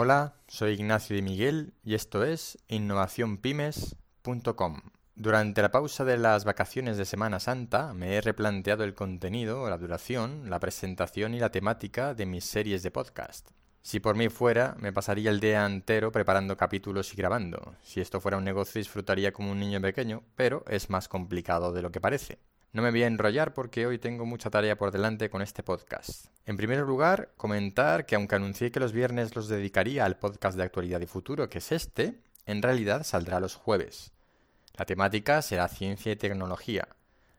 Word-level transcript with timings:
Hola, 0.00 0.36
soy 0.46 0.74
Ignacio 0.74 1.16
de 1.16 1.22
Miguel 1.22 1.74
y 1.82 1.94
esto 1.94 2.22
es 2.22 2.56
innovacionpymes.com. 2.68 4.80
Durante 5.16 5.60
la 5.60 5.72
pausa 5.72 6.04
de 6.04 6.16
las 6.16 6.44
vacaciones 6.44 6.98
de 6.98 7.04
Semana 7.04 7.40
Santa 7.40 7.92
me 7.94 8.14
he 8.14 8.20
replanteado 8.20 8.84
el 8.84 8.94
contenido, 8.94 9.68
la 9.68 9.76
duración, 9.76 10.50
la 10.50 10.60
presentación 10.60 11.34
y 11.34 11.40
la 11.40 11.50
temática 11.50 12.14
de 12.14 12.26
mis 12.26 12.44
series 12.44 12.84
de 12.84 12.92
podcast. 12.92 13.50
Si 13.82 13.98
por 13.98 14.14
mí 14.14 14.28
fuera, 14.28 14.76
me 14.78 14.92
pasaría 14.92 15.30
el 15.30 15.40
día 15.40 15.66
entero 15.66 16.12
preparando 16.12 16.56
capítulos 16.56 17.12
y 17.12 17.16
grabando. 17.16 17.74
Si 17.82 18.00
esto 18.00 18.20
fuera 18.20 18.36
un 18.36 18.44
negocio 18.44 18.78
disfrutaría 18.78 19.32
como 19.32 19.50
un 19.50 19.58
niño 19.58 19.80
pequeño, 19.80 20.22
pero 20.36 20.62
es 20.68 20.90
más 20.90 21.08
complicado 21.08 21.72
de 21.72 21.82
lo 21.82 21.90
que 21.90 22.00
parece. 22.00 22.38
No 22.70 22.82
me 22.82 22.90
voy 22.90 23.02
a 23.02 23.06
enrollar 23.06 23.54
porque 23.54 23.86
hoy 23.86 23.98
tengo 23.98 24.26
mucha 24.26 24.50
tarea 24.50 24.76
por 24.76 24.90
delante 24.90 25.30
con 25.30 25.40
este 25.40 25.62
podcast. 25.62 26.26
En 26.44 26.58
primer 26.58 26.80
lugar, 26.80 27.30
comentar 27.38 28.04
que 28.04 28.14
aunque 28.14 28.34
anuncié 28.34 28.70
que 28.70 28.78
los 28.78 28.92
viernes 28.92 29.34
los 29.34 29.48
dedicaría 29.48 30.04
al 30.04 30.18
podcast 30.18 30.58
de 30.58 30.64
actualidad 30.64 31.00
y 31.00 31.06
futuro, 31.06 31.48
que 31.48 31.58
es 31.58 31.72
este, 31.72 32.20
en 32.44 32.60
realidad 32.60 33.04
saldrá 33.04 33.40
los 33.40 33.54
jueves. 33.54 34.12
La 34.74 34.84
temática 34.84 35.40
será 35.40 35.66
ciencia 35.68 36.12
y 36.12 36.16
tecnología. 36.16 36.88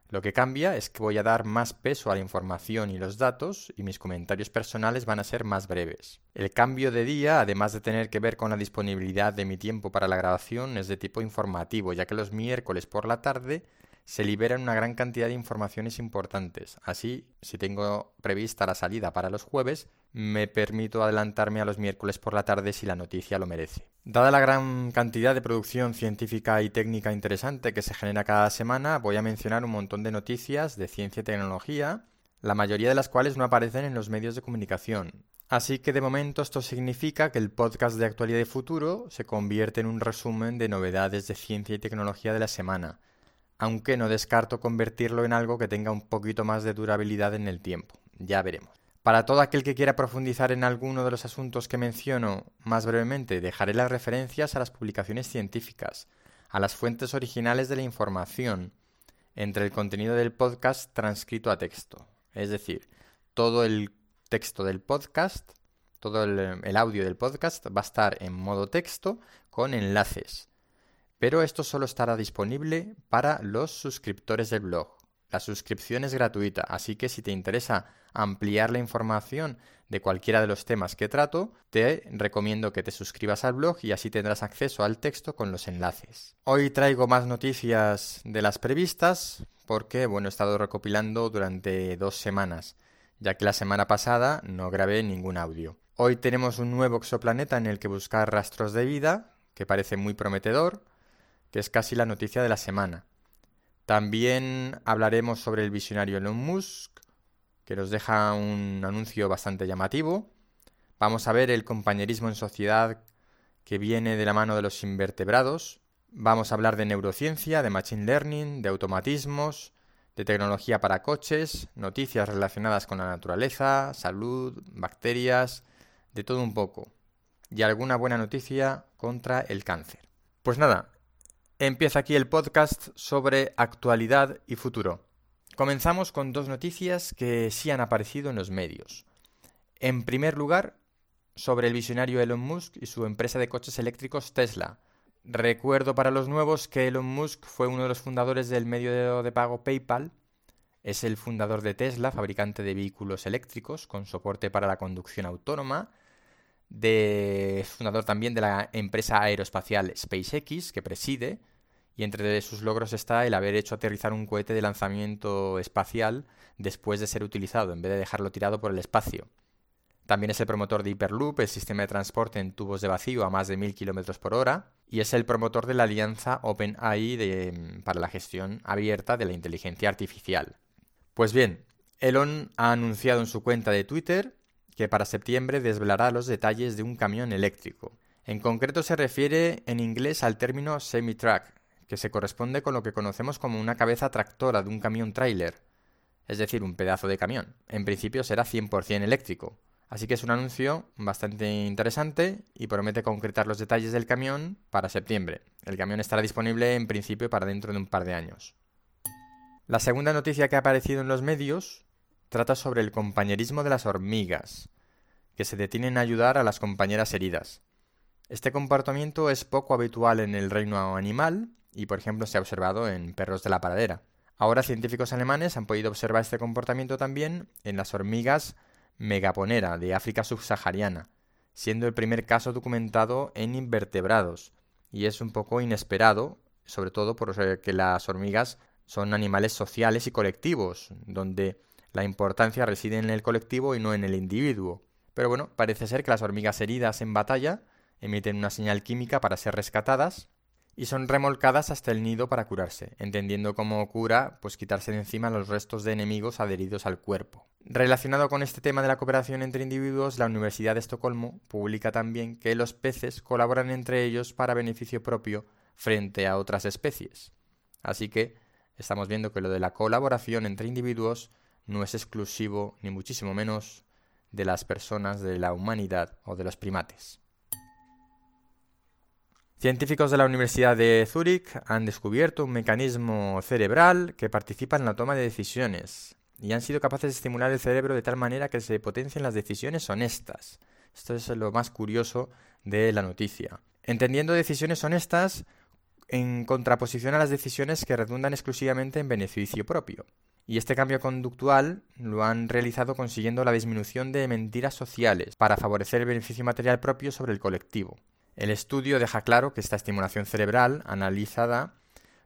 Lo 0.10 0.24
que 0.24 0.34
cambia 0.34 0.76
es 0.76 0.90
que 0.90 1.04
voy 1.04 1.20
a 1.20 1.24
dar 1.24 1.46
más 1.46 1.76
peso 1.76 2.10
a 2.10 2.16
la 2.16 2.22
información 2.22 2.90
y 2.90 2.98
los 2.98 3.20
datos 3.20 3.72
y 3.78 3.84
mis 3.84 4.00
comentarios 4.00 4.50
personales 4.50 5.06
van 5.06 5.20
a 5.20 5.24
ser 5.24 5.44
más 5.44 5.68
breves. 5.68 6.22
El 6.34 6.50
cambio 6.50 6.90
de 6.90 7.06
día, 7.06 7.42
además 7.42 7.72
de 7.74 7.82
tener 7.82 8.10
que 8.10 8.20
ver 8.20 8.36
con 8.36 8.50
la 8.50 8.58
disponibilidad 8.58 9.32
de 9.32 9.46
mi 9.46 9.58
tiempo 9.58 9.92
para 9.92 10.08
la 10.08 10.18
grabación, 10.18 10.80
es 10.80 10.88
de 10.88 10.98
tipo 10.98 11.22
informativo, 11.22 11.94
ya 11.94 12.08
que 12.08 12.16
los 12.16 12.32
miércoles 12.32 12.88
por 12.88 13.08
la 13.08 13.22
tarde 13.22 13.64
se 14.10 14.24
liberan 14.24 14.64
una 14.64 14.74
gran 14.74 14.96
cantidad 14.96 15.28
de 15.28 15.36
informaciones 15.36 16.00
importantes. 16.00 16.80
Así, 16.82 17.28
si 17.44 17.60
tengo 17.60 18.16
prevista 18.24 18.66
la 18.66 18.74
salida 18.74 19.14
para 19.14 19.30
los 19.30 19.44
jueves, 19.44 19.88
me 20.14 20.48
permito 20.48 21.04
adelantarme 21.04 21.62
a 21.62 21.66
los 21.66 21.78
miércoles 21.78 22.18
por 22.18 22.34
la 22.34 22.44
tarde 22.44 22.74
si 22.74 22.88
la 22.88 22.96
noticia 22.96 23.38
lo 23.38 23.46
merece. 23.46 23.86
Dada 24.04 24.32
la 24.32 24.40
gran 24.40 24.90
cantidad 24.90 25.36
de 25.36 25.44
producción 25.44 25.94
científica 25.94 26.64
y 26.64 26.72
técnica 26.72 27.12
interesante 27.12 27.72
que 27.72 27.84
se 27.84 27.94
genera 27.94 28.24
cada 28.24 28.50
semana, 28.50 28.98
voy 28.98 29.16
a 29.16 29.22
mencionar 29.22 29.64
un 29.64 29.70
montón 29.70 30.02
de 30.02 30.10
noticias 30.10 30.76
de 30.76 30.88
ciencia 30.88 31.22
y 31.22 31.26
tecnología, 31.26 32.08
la 32.42 32.56
mayoría 32.56 32.90
de 32.90 32.96
las 32.96 33.10
cuales 33.10 33.38
no 33.38 33.44
aparecen 33.44 33.86
en 33.86 33.94
los 33.94 34.10
medios 34.10 34.34
de 34.34 34.42
comunicación. 34.42 35.24
Así 35.50 35.78
que 35.78 35.94
de 35.94 36.02
momento 36.02 36.42
esto 36.42 36.64
significa 36.64 37.32
que 37.32 37.38
el 37.38 37.52
podcast 37.52 38.00
de 38.00 38.08
actualidad 38.08 38.40
y 38.40 38.46
futuro 38.46 39.06
se 39.12 39.28
convierte 39.28 39.82
en 39.82 39.86
un 39.86 40.00
resumen 40.00 40.58
de 40.58 40.68
novedades 40.68 41.28
de 41.28 41.36
ciencia 41.36 41.76
y 41.76 41.80
tecnología 41.80 42.34
de 42.34 42.40
la 42.40 42.48
semana 42.48 43.00
aunque 43.60 43.98
no 43.98 44.10
descarto 44.10 44.60
convertirlo 44.60 45.26
en 45.26 45.34
algo 45.34 45.58
que 45.58 45.68
tenga 45.68 45.92
un 45.92 46.08
poquito 46.08 46.46
más 46.46 46.64
de 46.64 46.74
durabilidad 46.74 47.36
en 47.36 47.48
el 47.48 47.60
tiempo. 47.60 48.00
Ya 48.18 48.42
veremos. 48.42 48.70
Para 49.04 49.26
todo 49.26 49.42
aquel 49.42 49.64
que 49.64 49.76
quiera 49.76 49.96
profundizar 49.96 50.52
en 50.52 50.64
alguno 50.64 51.04
de 51.04 51.12
los 51.12 51.26
asuntos 51.26 51.68
que 51.68 51.78
menciono 51.78 52.46
más 52.64 52.86
brevemente, 52.86 53.42
dejaré 53.42 53.74
las 53.74 53.92
referencias 53.92 54.56
a 54.56 54.60
las 54.60 54.72
publicaciones 54.72 55.28
científicas, 55.28 56.08
a 56.50 56.60
las 56.60 56.76
fuentes 56.76 57.14
originales 57.14 57.70
de 57.70 57.76
la 57.76 57.82
información, 57.82 58.74
entre 59.36 59.66
el 59.66 59.72
contenido 59.72 60.16
del 60.16 60.32
podcast 60.32 60.94
transcrito 60.94 61.52
a 61.52 61.58
texto. 61.58 62.08
Es 62.34 62.50
decir, 62.50 62.90
todo 63.34 63.64
el 63.64 63.92
texto 64.30 64.64
del 64.64 64.82
podcast, 64.82 65.52
todo 66.00 66.24
el, 66.24 66.78
audio 66.78 67.04
del 67.04 67.16
podcast 67.16 67.66
va 67.68 67.82
a 67.82 67.84
estar 67.84 68.18
en 68.22 68.34
modo 68.34 68.70
texto 68.70 69.20
con 69.50 69.74
enlaces 69.74 70.49
pero 71.20 71.44
esto 71.44 71.64
solo 71.64 71.86
estará 71.86 72.16
disponible 72.16 72.96
para 73.10 73.40
los 73.44 73.72
suscriptores 73.72 74.50
del 74.50 74.62
blog. 74.62 74.98
La 75.30 75.40
suscripción 75.40 76.04
es 76.04 76.14
gratuita, 76.14 76.62
así 76.62 76.96
que 76.96 77.08
si 77.08 77.22
te 77.22 77.32
interesa 77.32 77.86
ampliar 78.14 78.72
la 78.72 78.80
información 78.80 79.60
de 79.90 80.02
cualquiera 80.02 80.42
de 80.42 80.48
los 80.48 80.66
temas 80.66 80.96
que 80.96 81.10
trato, 81.10 81.54
te 81.70 82.04
recomiendo 82.12 82.74
que 82.74 82.84
te 82.84 82.92
suscribas 82.92 83.44
al 83.44 83.54
blog 83.54 83.78
y 83.84 83.92
así 83.92 84.10
tendrás 84.10 84.42
acceso 84.42 84.84
al 84.84 84.98
texto 84.98 85.36
con 85.36 85.52
los 85.52 85.68
enlaces. 85.68 86.36
Hoy 86.46 86.72
traigo 86.72 87.08
más 87.08 87.28
noticias 87.28 88.22
de 88.24 88.42
las 88.42 88.58
previstas 88.58 89.44
porque, 89.68 90.08
bueno, 90.08 90.28
he 90.28 90.30
estado 90.30 90.58
recopilando 90.58 91.30
durante 91.30 91.96
dos 91.98 92.16
semanas, 92.16 92.76
ya 93.20 93.36
que 93.36 93.46
la 93.46 93.54
semana 93.54 93.88
pasada 93.88 94.42
no 94.46 94.72
grabé 94.72 95.04
ningún 95.04 95.38
audio. 95.38 95.78
Hoy 95.96 96.16
tenemos 96.16 96.58
un 96.58 96.72
nuevo 96.72 96.98
exoplaneta 96.98 97.58
en 97.58 97.68
el 97.68 97.78
que 97.78 97.88
buscar 97.88 98.32
rastros 98.32 98.74
de 98.74 98.86
vida, 98.86 99.36
que 99.54 99.66
parece 99.66 99.98
muy 99.98 100.14
prometedor, 100.14 100.84
que 101.52 101.60
es 101.60 101.70
casi 101.70 101.96
la 101.96 102.06
noticia 102.06 102.44
de 102.44 102.50
la 102.50 102.58
semana. 102.58 103.06
También 103.86 104.80
hablaremos 104.86 105.40
sobre 105.40 105.64
el 105.64 105.72
visionario 105.72 106.18
Elon 106.18 106.36
Musk, 106.36 107.00
que 107.66 107.76
nos 107.76 107.90
deja 107.90 108.34
un 108.34 108.84
anuncio 108.86 109.30
bastante 109.30 109.68
llamativo. 109.68 110.30
Vamos 111.00 111.28
a 111.28 111.34
ver 111.34 111.50
el 111.50 111.64
compañerismo 111.64 112.28
en 112.28 112.36
sociedad 112.36 113.04
que 113.64 113.78
viene 113.78 114.18
de 114.18 114.26
la 114.26 114.34
mano 114.34 114.56
de 114.56 114.62
los 114.62 114.84
invertebrados. 114.84 115.80
Vamos 116.12 116.52
a 116.52 116.56
hablar 116.56 116.76
de 116.76 116.86
neurociencia, 116.86 117.62
de 117.64 117.70
machine 117.70 118.06
learning, 118.06 118.62
de 118.62 118.70
automatismos, 118.70 119.74
de 120.16 120.26
tecnología 120.26 120.82
para 120.82 121.02
coches, 121.02 121.68
noticias 121.76 122.28
relacionadas 122.28 122.88
con 122.88 122.98
la 122.98 123.08
naturaleza, 123.08 123.94
salud, 123.94 124.62
bacterias, 124.72 125.64
de 126.14 126.24
todo 126.24 126.44
un 126.44 126.54
poco. 126.54 126.92
Y 127.50 127.62
alguna 127.62 127.96
buena 127.96 128.18
noticia 128.18 128.86
contra 128.98 129.42
el 129.42 129.64
cáncer. 129.64 130.10
Pues 130.44 130.58
nada, 130.58 130.90
Empieza 131.62 132.00
aquí 132.00 132.16
el 132.16 132.30
podcast 132.30 132.88
sobre 132.96 133.54
actualidad 133.58 134.40
y 134.48 134.56
futuro. 134.56 135.04
Comenzamos 135.58 136.14
con 136.14 136.32
dos 136.32 136.48
noticias 136.48 137.14
que 137.14 137.52
sí 137.52 137.70
han 137.70 137.82
aparecido 137.82 138.30
en 138.30 138.38
los 138.38 138.50
medios. 138.50 139.06
En 139.82 140.04
primer 140.04 140.38
lugar, 140.38 140.78
sobre 141.36 141.68
el 141.68 141.74
visionario 141.74 142.22
Elon 142.22 142.40
Musk 142.40 142.78
y 142.78 142.86
su 142.86 143.06
empresa 143.06 143.40
de 143.40 143.50
coches 143.50 143.78
eléctricos 143.78 144.34
Tesla. 144.34 144.80
Recuerdo 145.26 145.96
para 145.96 146.12
los 146.12 146.30
nuevos 146.30 146.70
que 146.70 146.88
Elon 146.88 147.04
Musk 147.04 147.46
fue 147.46 147.68
uno 147.68 147.84
de 147.84 147.90
los 147.90 148.00
fundadores 148.00 148.48
del 148.48 148.66
medio 148.66 149.22
de 149.22 149.32
pago 149.34 149.62
PayPal. 149.62 150.14
Es 150.84 151.04
el 151.04 151.18
fundador 151.18 151.62
de 151.62 151.74
Tesla, 151.74 152.14
fabricante 152.14 152.64
de 152.64 152.74
vehículos 152.74 153.26
eléctricos 153.26 153.86
con 153.86 154.06
soporte 154.06 154.50
para 154.50 154.66
la 154.68 154.78
conducción 154.78 155.26
autónoma. 155.26 155.92
De, 156.70 157.66
fundador 157.68 158.04
también 158.04 158.34
de 158.34 158.42
la 158.42 158.70
empresa 158.74 159.22
aeroespacial 159.22 159.92
SpaceX, 159.96 160.72
que 160.72 160.82
preside, 160.82 161.40
y 161.96 162.04
entre 162.04 162.40
sus 162.42 162.62
logros 162.62 162.94
está 162.94 163.26
el 163.26 163.34
haber 163.34 163.56
hecho 163.56 163.76
aterrizar 163.76 164.14
un 164.14 164.26
cohete 164.26 164.54
de 164.54 164.62
lanzamiento 164.62 165.60
espacial 165.60 166.26
después 166.58 167.00
de 167.00 167.08
ser 167.08 167.24
utilizado, 167.24 167.74
en 167.74 167.82
vez 167.82 167.92
de 167.92 167.98
dejarlo 167.98 168.32
tirado 168.32 168.62
por 168.62 168.72
el 168.72 168.80
espacio. 168.80 169.28
También 170.06 170.32
es 170.32 170.40
el 170.40 170.48
promotor 170.48 170.82
de 170.82 170.92
Hyperloop, 170.92 171.40
el 171.40 171.48
sistema 171.48 171.84
de 171.84 171.88
transporte 171.88 172.40
en 172.40 172.54
tubos 172.54 172.82
de 172.82 172.88
vacío 172.88 173.26
a 173.26 173.30
más 173.30 173.48
de 173.48 173.58
1000 173.58 173.76
km 173.76 174.18
por 174.18 174.34
hora, 174.34 174.72
y 174.88 175.02
es 175.02 175.14
el 175.14 175.26
promotor 175.26 175.68
de 175.68 175.76
la 175.76 175.84
alianza 175.84 176.40
OpenAI 176.42 177.82
para 177.84 178.00
la 178.00 178.08
gestión 178.08 178.62
abierta 178.64 179.18
de 179.18 179.26
la 179.26 179.34
inteligencia 179.34 179.88
artificial. 179.88 180.58
Pues 181.14 181.34
bien, 181.34 181.66
Elon 182.00 182.52
ha 182.58 182.72
anunciado 182.72 183.20
en 183.20 183.28
su 183.28 183.44
cuenta 183.44 183.72
de 183.72 183.84
Twitter 183.84 184.36
que 184.80 184.88
para 184.88 185.04
septiembre 185.04 185.60
desvelará 185.60 186.10
los 186.10 186.26
detalles 186.26 186.78
de 186.78 186.84
un 186.84 186.96
camión 186.96 187.34
eléctrico. 187.34 187.92
En 188.24 188.40
concreto 188.40 188.82
se 188.82 188.96
refiere 188.96 189.62
en 189.66 189.82
inglés 189.82 190.24
al 190.24 190.38
término 190.38 190.80
semi-truck, 190.80 191.44
que 191.90 191.98
se 191.98 192.10
corresponde 192.10 192.62
con 192.62 192.74
lo 192.74 192.82
que 192.82 192.94
conocemos 192.94 193.40
como 193.40 193.60
una 193.60 193.76
cabeza 193.76 194.10
tractora 194.10 194.64
de 194.64 194.70
un 194.70 194.80
camión 194.80 195.12
tráiler, 195.12 195.56
es 196.30 196.38
decir, 196.38 196.64
un 196.64 196.76
pedazo 196.76 197.10
de 197.10 197.18
camión. 197.18 197.56
En 197.68 197.84
principio 197.84 198.24
será 198.24 198.46
100% 198.46 199.04
eléctrico. 199.04 199.60
Así 199.90 200.08
que 200.08 200.14
es 200.14 200.24
un 200.24 200.32
anuncio 200.32 200.86
bastante 200.96 201.66
interesante 201.66 202.46
y 202.54 202.68
promete 202.68 203.04
concretar 203.04 203.48
los 203.48 203.58
detalles 203.58 203.92
del 203.92 204.06
camión 204.06 204.60
para 204.70 204.88
septiembre. 204.88 205.42
El 205.66 205.76
camión 205.76 206.00
estará 206.00 206.22
disponible 206.22 206.76
en 206.76 206.88
principio 206.88 207.30
para 207.30 207.46
dentro 207.46 207.74
de 207.74 207.80
un 207.80 207.88
par 207.88 208.06
de 208.06 208.14
años. 208.14 208.56
La 209.68 209.80
segunda 209.80 210.14
noticia 210.14 210.48
que 210.48 210.56
ha 210.56 210.60
aparecido 210.60 211.02
en 211.02 211.10
los 211.10 211.22
medios 211.22 211.86
trata 212.30 212.56
sobre 212.56 212.82
el 212.82 212.92
compañerismo 212.92 213.64
de 213.64 213.72
las 213.72 213.86
hormigas, 213.86 214.70
que 215.36 215.46
se 215.46 215.58
detienen 215.58 215.98
a 215.98 216.02
ayudar 216.02 216.38
a 216.38 216.44
las 216.44 216.60
compañeras 216.60 217.14
heridas. 217.14 217.62
Este 218.30 218.52
comportamiento 218.52 219.30
es 219.30 219.44
poco 219.44 219.74
habitual 219.74 220.20
en 220.20 220.36
el 220.36 220.52
reino 220.52 220.96
animal 220.96 221.50
y 221.74 221.88
por 221.88 221.98
ejemplo 221.98 222.28
se 222.28 222.38
ha 222.38 222.42
observado 222.42 222.88
en 222.88 223.14
perros 223.14 223.42
de 223.42 223.50
la 223.50 223.62
paradera. 223.62 224.04
Ahora 224.38 224.64
científicos 224.64 225.12
alemanes 225.12 225.58
han 225.58 225.66
podido 225.66 225.90
observar 225.90 226.22
este 226.22 226.38
comportamiento 226.38 226.98
también 226.98 227.50
en 227.64 227.76
las 227.76 227.94
hormigas 227.94 228.56
megaponera 228.98 229.78
de 229.78 229.96
África 229.96 230.24
subsahariana, 230.24 231.10
siendo 231.54 231.88
el 231.88 231.94
primer 231.94 232.26
caso 232.26 232.54
documentado 232.54 233.32
en 233.34 233.56
invertebrados, 233.56 234.54
y 234.92 235.06
es 235.06 235.22
un 235.22 235.32
poco 235.32 235.62
inesperado, 235.62 236.38
sobre 236.66 236.92
todo 236.92 237.16
porque 237.16 237.74
las 237.74 238.08
hormigas 238.08 238.60
son 238.86 239.14
animales 239.14 239.54
sociales 239.54 240.08
y 240.08 240.12
colectivos, 240.12 240.90
donde 241.06 241.60
la 241.92 242.04
importancia 242.04 242.66
reside 242.66 242.98
en 242.98 243.10
el 243.10 243.22
colectivo 243.22 243.76
y 243.76 243.80
no 243.80 243.94
en 243.94 244.04
el 244.04 244.16
individuo. 244.16 244.84
Pero 245.14 245.30
bueno, 245.30 245.50
parece 245.56 245.88
ser 245.88 246.04
que 246.04 246.12
las 246.12 246.22
hormigas 246.22 246.62
heridas 246.62 247.02
en 247.02 247.14
batalla 247.14 247.64
emiten 248.00 248.38
una 248.38 248.50
señal 248.50 248.84
química 248.84 249.20
para 249.20 249.38
ser 249.38 249.56
rescatadas 249.56 250.30
y 250.76 250.86
son 250.86 251.10
remolcadas 251.10 251.72
hasta 251.72 251.92
el 251.92 252.04
nido 252.04 252.30
para 252.30 252.48
curarse, 252.48 252.96
entendiendo 253.00 253.54
como 253.54 253.86
cura 253.90 254.40
pues 254.42 254.56
quitarse 254.56 254.92
de 254.92 255.00
encima 255.00 255.30
los 255.30 255.50
restos 255.50 255.84
de 255.84 255.92
enemigos 255.92 256.40
adheridos 256.40 256.86
al 256.86 257.00
cuerpo. 257.00 257.48
Relacionado 257.66 258.30
con 258.30 258.44
este 258.44 258.62
tema 258.62 258.82
de 258.82 258.88
la 258.88 258.98
cooperación 258.98 259.42
entre 259.42 259.64
individuos, 259.64 260.18
la 260.18 260.28
Universidad 260.28 260.76
de 260.76 260.80
Estocolmo 260.80 261.42
publica 261.50 261.92
también 261.92 262.38
que 262.40 262.56
los 262.56 262.74
peces 262.74 263.22
colaboran 263.22 263.72
entre 263.72 264.06
ellos 264.06 264.32
para 264.32 264.54
beneficio 264.54 265.04
propio 265.04 265.46
frente 265.76 266.28
a 266.28 266.38
otras 266.38 266.64
especies. 266.64 267.34
Así 267.84 268.08
que 268.08 268.36
estamos 268.78 269.10
viendo 269.10 269.34
que 269.34 269.42
lo 269.42 269.50
de 269.50 269.60
la 269.60 269.74
colaboración 269.74 270.46
entre 270.46 270.68
individuos 270.68 271.32
no 271.70 271.84
es 271.84 271.94
exclusivo, 271.94 272.78
ni 272.82 272.90
muchísimo 272.90 273.34
menos, 273.34 273.86
de 274.32 274.46
las 274.46 274.66
personas 274.66 275.22
de 275.22 275.40
la 275.40 275.54
humanidad 275.54 276.18
o 276.24 276.36
de 276.36 276.44
los 276.44 276.58
primates. 276.58 277.20
Científicos 279.60 280.10
de 280.10 280.18
la 280.18 280.26
Universidad 280.26 280.78
de 280.78 281.06
Zúrich 281.08 281.50
han 281.66 281.86
descubierto 281.86 282.46
un 282.46 282.52
mecanismo 282.52 283.42
cerebral 283.42 284.16
que 284.16 284.30
participa 284.30 284.78
en 284.78 284.86
la 284.86 284.96
toma 284.96 285.16
de 285.16 285.24
decisiones 285.24 286.16
y 286.40 286.54
han 286.54 286.62
sido 286.62 286.80
capaces 286.80 287.12
de 287.12 287.16
estimular 287.16 287.52
el 287.52 287.60
cerebro 287.60 287.94
de 287.94 288.02
tal 288.02 288.16
manera 288.16 288.50
que 288.50 288.62
se 288.62 288.80
potencien 288.80 289.24
las 289.24 289.34
decisiones 289.34 289.90
honestas. 289.90 290.60
Esto 290.96 291.14
es 291.14 291.28
lo 291.30 291.52
más 291.52 291.72
curioso 291.72 292.30
de 292.64 292.92
la 292.94 293.02
noticia. 293.02 293.60
Entendiendo 293.84 294.34
decisiones 294.34 294.84
honestas 294.84 295.46
en 296.08 296.46
contraposición 296.46 297.14
a 297.14 297.20
las 297.20 297.30
decisiones 297.30 297.86
que 297.86 297.98
redundan 297.98 298.34
exclusivamente 298.34 299.00
en 299.00 299.10
beneficio 299.10 299.66
propio. 299.66 300.06
Y 300.50 300.58
este 300.58 300.76
cambio 300.76 301.00
conductual 301.00 301.84
lo 301.96 302.24
han 302.24 302.50
realizado 302.50 302.96
consiguiendo 302.96 303.46
la 303.46 303.52
disminución 303.52 304.12
de 304.12 304.28
mentiras 304.28 304.74
sociales 304.74 305.36
para 305.36 305.58
favorecer 305.58 306.02
el 306.02 306.08
beneficio 306.08 306.44
material 306.44 306.80
propio 306.80 307.12
sobre 307.12 307.34
el 307.34 307.40
colectivo. 307.40 307.98
El 308.36 308.50
estudio 308.50 308.98
deja 308.98 309.22
claro 309.22 309.54
que 309.54 309.62
esta 309.62 309.76
estimulación 309.76 310.26
cerebral 310.26 310.82
analizada 310.88 311.76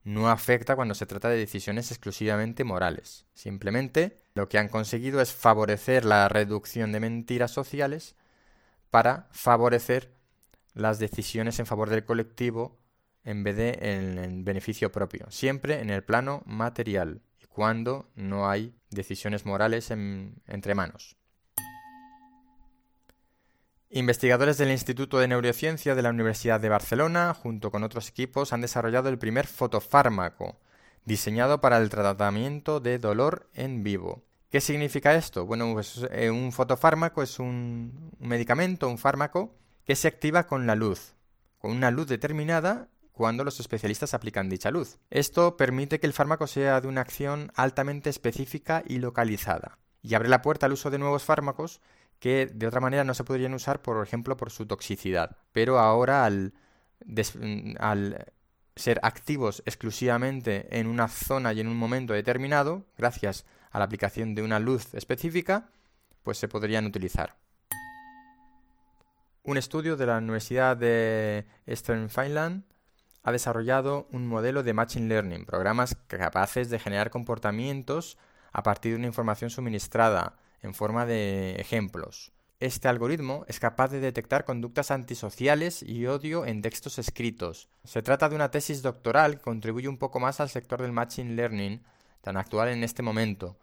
no 0.06 0.30
afecta 0.30 0.78
cuando 0.78 0.96
se 0.96 1.06
trata 1.06 1.28
de 1.28 1.36
decisiones 1.36 1.92
exclusivamente 1.92 2.64
morales. 2.64 3.26
Simplemente 3.34 4.22
lo 4.36 4.48
que 4.48 4.58
han 4.58 4.70
conseguido 4.70 5.20
es 5.20 5.34
favorecer 5.34 6.06
la 6.06 6.30
reducción 6.30 6.94
de 6.94 7.02
mentiras 7.02 7.52
sociales 7.52 8.16
para 8.90 9.28
favorecer 9.32 10.14
las 10.74 10.98
decisiones 10.98 11.60
en 11.60 11.66
favor 11.66 11.90
del 11.90 12.06
colectivo 12.06 12.80
en 13.26 13.44
vez 13.44 13.58
de 13.58 13.78
en 13.82 14.46
beneficio 14.46 14.94
propio, 14.94 15.26
siempre 15.30 15.82
en 15.82 15.90
el 15.90 16.06
plano 16.06 16.42
material 16.46 17.20
cuando 17.54 18.10
no 18.16 18.50
hay 18.50 18.74
decisiones 18.90 19.46
morales 19.46 19.92
entre 19.92 20.76
manos. 20.76 21.16
Investigadores 23.90 24.58
del 24.58 24.72
Instituto 24.72 25.20
de 25.20 25.28
Neurociencia 25.28 25.94
de 25.94 26.02
la 26.02 26.10
Universidad 26.10 26.60
de 26.60 26.70
Barcelona, 26.70 27.36
junto 27.36 27.70
con 27.70 27.84
otros 27.84 28.10
equipos, 28.10 28.52
han 28.52 28.62
desarrollado 28.62 29.08
el 29.10 29.20
primer 29.20 29.46
fotofármaco, 29.46 30.58
diseñado 31.06 31.62
para 31.62 31.78
el 31.78 31.90
tratamiento 31.90 32.80
de 32.80 32.98
dolor 32.98 33.50
en 33.54 33.84
vivo. 33.84 34.24
¿Qué 34.50 34.62
significa 34.62 35.14
esto? 35.14 35.46
Bueno, 35.46 35.74
pues, 35.74 36.08
eh, 36.12 36.32
un 36.32 36.52
fotofármaco 36.52 37.22
es 37.22 37.38
un 37.38 38.12
medicamento, 38.20 38.90
un 38.90 38.98
fármaco, 38.98 39.56
que 39.86 39.96
se 39.96 40.08
activa 40.08 40.48
con 40.48 40.66
la 40.66 40.76
luz, 40.76 41.14
con 41.60 41.72
una 41.72 41.92
luz 41.92 42.08
determinada 42.08 42.88
cuando 43.14 43.44
los 43.44 43.60
especialistas 43.60 44.14
aplican 44.14 44.50
dicha 44.50 44.72
luz. 44.72 44.98
Esto 45.10 45.56
permite 45.56 46.00
que 46.00 46.08
el 46.08 46.14
fármaco 46.14 46.48
sea 46.48 46.82
de 46.82 46.88
una 46.88 47.02
acción 47.02 47.52
altamente 47.56 48.10
específica 48.10 48.84
y 48.86 48.98
localizada, 48.98 49.78
y 50.02 50.16
abre 50.16 50.30
la 50.30 50.42
puerta 50.42 50.66
al 50.66 50.74
uso 50.74 50.90
de 50.90 50.98
nuevos 51.00 51.24
fármacos 51.24 51.80
que 52.20 52.46
de 52.46 52.68
otra 52.68 52.80
manera 52.80 53.04
no 53.04 53.14
se 53.14 53.26
podrían 53.26 53.54
usar, 53.54 53.82
por 53.82 54.02
ejemplo, 54.02 54.38
por 54.38 54.50
su 54.50 54.66
toxicidad. 54.66 55.36
Pero 55.52 55.78
ahora 55.78 56.26
al, 56.26 56.54
ser 58.76 59.00
activos 59.04 59.62
exclusivamente 59.66 60.80
en 60.80 60.88
una 60.88 61.10
zona 61.10 61.52
y 61.54 61.60
en 61.60 61.68
un 61.68 61.76
momento 61.76 62.14
determinado, 62.14 62.86
gracias 62.98 63.46
a 63.72 63.80
la 63.80 63.86
aplicación 63.86 64.36
de 64.36 64.42
una 64.42 64.60
luz 64.60 64.94
específica, 64.94 65.70
pues 66.24 66.38
se 66.38 66.48
podrían 66.48 66.86
utilizar. 66.86 67.36
Un 69.44 69.58
estudio 69.58 69.98
de 69.98 70.06
la 70.06 70.18
Universidad 70.20 70.78
de 70.78 71.46
Eastern 71.66 72.10
Finland 72.10 72.64
ha 73.24 73.32
desarrollado 73.32 74.08
un 74.12 74.28
modelo 74.28 74.64
de 74.64 74.74
Machine 74.74 75.08
Learning, 75.08 75.46
programas 75.46 75.96
capaces 76.08 76.70
de 76.70 76.80
generar 76.80 77.10
comportamientos 77.10 78.18
a 78.52 78.64
partir 78.64 78.92
de 78.92 78.98
una 78.98 79.08
información 79.08 79.50
suministrada 79.50 80.36
en 80.62 80.74
forma 80.74 81.06
de 81.06 81.56
ejemplos. 81.56 82.34
Este 82.60 82.88
algoritmo 82.88 83.46
es 83.48 83.60
capaz 83.60 83.90
de 83.90 84.00
detectar 84.00 84.46
conductas 84.46 84.92
antisociales 84.92 85.84
y 85.84 86.06
odio 86.06 86.46
en 86.46 86.62
textos 86.62 87.00
escritos. 87.00 87.70
Se 87.84 88.02
trata 88.02 88.30
de 88.30 88.36
una 88.36 88.52
tesis 88.52 88.82
doctoral 88.82 89.36
que 89.36 89.42
contribuye 89.42 89.88
un 89.88 89.98
poco 89.98 90.20
más 90.20 90.40
al 90.40 90.50
sector 90.50 90.82
del 90.82 90.92
Machine 90.92 91.36
Learning, 91.36 91.84
tan 92.22 92.38
actual 92.38 92.70
en 92.70 92.84
este 92.84 93.04
momento. 93.04 93.58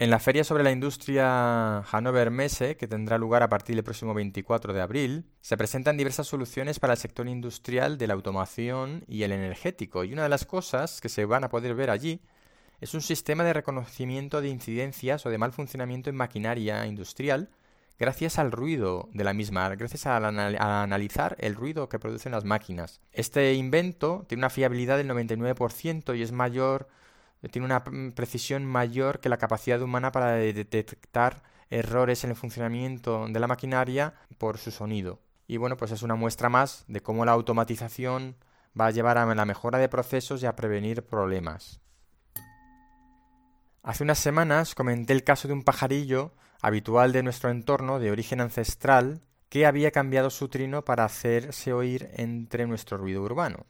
En 0.00 0.08
la 0.08 0.18
feria 0.18 0.44
sobre 0.44 0.64
la 0.64 0.72
industria 0.72 1.82
Hannover 1.82 2.30
Messe, 2.30 2.74
que 2.78 2.88
tendrá 2.88 3.18
lugar 3.18 3.42
a 3.42 3.50
partir 3.50 3.76
del 3.76 3.84
próximo 3.84 4.14
24 4.14 4.72
de 4.72 4.80
abril, 4.80 5.26
se 5.42 5.58
presentan 5.58 5.98
diversas 5.98 6.26
soluciones 6.26 6.80
para 6.80 6.94
el 6.94 6.98
sector 6.98 7.28
industrial 7.28 7.98
de 7.98 8.06
la 8.06 8.14
automación 8.14 9.04
y 9.06 9.24
el 9.24 9.32
energético. 9.32 10.02
Y 10.04 10.14
una 10.14 10.22
de 10.22 10.30
las 10.30 10.46
cosas 10.46 11.02
que 11.02 11.10
se 11.10 11.26
van 11.26 11.44
a 11.44 11.50
poder 11.50 11.74
ver 11.74 11.90
allí 11.90 12.22
es 12.80 12.94
un 12.94 13.02
sistema 13.02 13.44
de 13.44 13.52
reconocimiento 13.52 14.40
de 14.40 14.48
incidencias 14.48 15.26
o 15.26 15.28
de 15.28 15.36
mal 15.36 15.52
funcionamiento 15.52 16.08
en 16.08 16.16
maquinaria 16.16 16.86
industrial 16.86 17.50
gracias 17.98 18.38
al 18.38 18.52
ruido 18.52 19.10
de 19.12 19.24
la 19.24 19.34
misma, 19.34 19.68
gracias 19.68 20.06
a, 20.06 20.16
analizar 20.16 21.36
el 21.38 21.54
ruido 21.54 21.90
que 21.90 21.98
producen 21.98 22.32
las 22.32 22.44
máquinas. 22.44 23.02
Este 23.12 23.52
invento 23.52 24.24
tiene 24.26 24.40
una 24.40 24.48
fiabilidad 24.48 24.96
del 24.96 25.10
99% 25.10 26.16
y 26.16 26.22
es 26.22 26.32
mayor, 26.32 26.88
tiene 27.48 27.64
una 27.64 27.84
precisión 28.14 28.66
mayor 28.66 29.20
que 29.20 29.28
la 29.28 29.38
capacidad 29.38 29.80
humana 29.80 30.12
para 30.12 30.32
detectar 30.34 31.42
errores 31.70 32.24
en 32.24 32.30
el 32.30 32.36
funcionamiento 32.36 33.26
de 33.28 33.40
la 33.40 33.46
maquinaria 33.46 34.14
por 34.38 34.58
su 34.58 34.70
sonido. 34.70 35.20
Y 35.46 35.56
bueno, 35.56 35.76
pues 35.76 35.90
es 35.90 36.02
una 36.02 36.16
muestra 36.16 36.48
más 36.48 36.84
de 36.86 37.00
cómo 37.00 37.24
la 37.24 37.32
automatización 37.32 38.36
va 38.78 38.86
a 38.86 38.90
llevar 38.90 39.18
a 39.18 39.34
la 39.34 39.44
mejora 39.44 39.78
de 39.78 39.88
procesos 39.88 40.42
y 40.42 40.46
a 40.46 40.54
prevenir 40.54 41.04
problemas. 41.04 41.80
Hace 43.82 44.04
unas 44.04 44.18
semanas 44.18 44.74
comenté 44.74 45.12
el 45.12 45.24
caso 45.24 45.48
de 45.48 45.54
un 45.54 45.62
pajarillo 45.62 46.34
habitual 46.60 47.12
de 47.12 47.22
nuestro 47.22 47.50
entorno 47.50 47.98
de 47.98 48.10
origen 48.10 48.40
ancestral 48.40 49.22
que 49.48 49.66
había 49.66 49.90
cambiado 49.90 50.30
su 50.30 50.48
trino 50.48 50.84
para 50.84 51.04
hacerse 51.04 51.72
oír 51.72 52.10
entre 52.14 52.66
nuestro 52.66 52.98
ruido 52.98 53.22
urbano. 53.22 53.66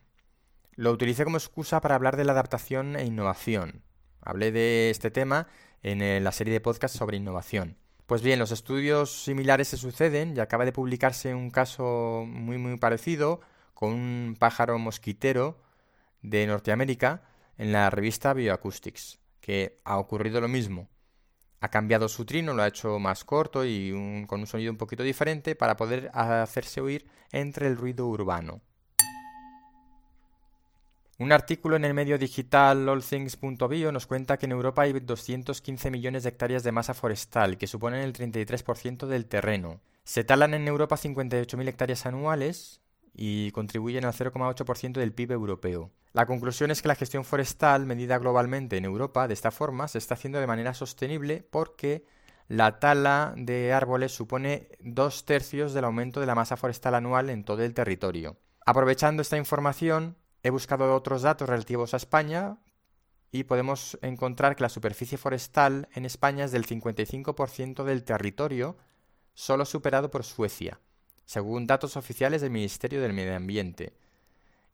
Lo 0.77 0.93
utilicé 0.93 1.25
como 1.25 1.37
excusa 1.37 1.81
para 1.81 1.95
hablar 1.95 2.17
de 2.17 2.25
la 2.25 2.33
adaptación 2.33 2.97
e 2.97 3.05
innovación. 3.05 3.83
Hablé 4.21 4.53
de 4.53 4.91
este 4.91 5.11
tema 5.11 5.47
en 5.83 6.23
la 6.23 6.33
serie 6.33 6.53
de 6.53 6.61
podcasts 6.61 6.99
sobre 6.99 7.17
innovación. 7.17 7.77
Pues 8.07 8.23
bien, 8.23 8.39
los 8.39 8.51
estudios 8.51 9.23
similares 9.23 9.69
se 9.69 9.77
suceden 9.77 10.37
y 10.37 10.41
acaba 10.41 10.65
de 10.65 10.73
publicarse 10.73 11.35
un 11.35 11.51
caso 11.51 12.25
muy 12.27 12.59
muy 12.59 12.77
parecido 12.77 13.41
con 13.73 13.93
un 13.93 14.37
pájaro 14.39 14.79
mosquitero 14.79 15.63
de 16.23 16.47
Norteamérica 16.47 17.23
en 17.57 17.73
la 17.73 17.89
revista 17.89 18.35
Bioacoustics 18.35 19.21
que 19.41 19.81
ha 19.85 19.99
ocurrido 19.99 20.41
lo 20.41 20.49
mismo. 20.49 20.89
Ha 21.61 21.69
cambiado 21.69 22.09
su 22.09 22.25
trino, 22.25 22.55
lo 22.55 22.63
ha 22.63 22.69
hecho 22.69 22.99
más 22.99 23.25
corto 23.25 23.65
y 23.65 23.93
con 24.27 24.41
un 24.41 24.47
sonido 24.47 24.73
un 24.73 24.79
poquito 24.79 25.03
diferente 25.03 25.55
para 25.55 25.77
poder 25.77 26.11
hacerse 26.15 26.81
oír 26.81 27.07
entre 27.33 27.67
el 27.67 27.77
ruido 27.77 28.07
urbano. 28.07 28.61
Un 31.21 31.33
artículo 31.33 31.77
en 31.77 31.85
el 31.85 31.93
medio 31.93 32.17
digital 32.17 32.89
allthings.bio 32.89 33.93
nos 33.93 34.07
cuenta 34.07 34.39
que 34.39 34.47
en 34.47 34.53
Europa 34.53 34.81
hay 34.81 34.95
215 34.95 35.91
millones 35.91 36.23
de 36.23 36.31
hectáreas 36.31 36.63
de 36.63 36.73
masa 36.73 36.95
forestal, 36.95 37.59
que 37.59 37.67
suponen 37.67 38.01
el 38.01 38.15
33% 38.15 39.07
del 39.07 39.27
terreno. 39.27 39.83
Se 40.03 40.25
talan 40.25 40.55
en 40.55 40.67
Europa 40.67 40.97
58.000 40.97 41.69
hectáreas 41.69 42.07
anuales 42.07 42.81
y 43.13 43.51
contribuyen 43.51 44.07
al 44.07 44.15
0,8% 44.15 44.93
del 44.93 45.13
PIB 45.13 45.33
europeo. 45.33 45.91
La 46.15 46.25
conclusión 46.25 46.71
es 46.71 46.81
que 46.81 46.89
la 46.89 46.95
gestión 46.95 47.27
forestal, 47.27 47.85
medida 47.85 48.17
globalmente 48.17 48.79
en 48.79 48.87
Europa 48.87 49.29
de 49.29 49.35
esta 49.35 49.51
forma, 49.51 49.89
se 49.89 49.99
está 49.99 50.15
haciendo 50.15 50.41
de 50.41 50.47
manera 50.47 50.73
sostenible 50.73 51.47
porque 51.51 52.07
la 52.49 52.79
tala 52.79 53.35
de 53.37 53.75
árboles 53.75 54.13
supone 54.13 54.69
dos 54.81 55.27
tercios 55.27 55.75
del 55.75 55.85
aumento 55.85 56.19
de 56.19 56.27
la 56.27 56.35
masa 56.35 56.57
forestal 56.57 56.95
anual 56.95 57.29
en 57.29 57.45
todo 57.45 57.63
el 57.63 57.75
territorio. 57.75 58.39
Aprovechando 58.65 59.21
esta 59.21 59.37
información, 59.37 60.17
he 60.43 60.51
buscado 60.51 60.95
otros 60.95 61.23
datos 61.23 61.49
relativos 61.49 61.95
a 61.95 61.99
España 61.99 62.59
y 63.33 63.45
podemos 63.45 63.99
encontrar 64.03 64.57
que 64.57 64.63
la 64.63 64.69
superficie 64.69 65.19
forestal 65.19 65.89
en 65.95 66.05
España 66.05 66.45
es 66.45 66.53
del 66.53 66.67
55% 66.67 67.85
del 67.85 68.05
territorio, 68.05 68.77
solo 69.35 69.65
superado 69.65 70.11
por 70.11 70.25
Suecia, 70.25 70.81
según 71.25 71.67
datos 71.67 71.97
oficiales 71.97 72.41
del 72.41 72.51
Ministerio 72.51 73.01
del 73.01 73.13
Medio 73.13 73.37
Ambiente. 73.37 73.95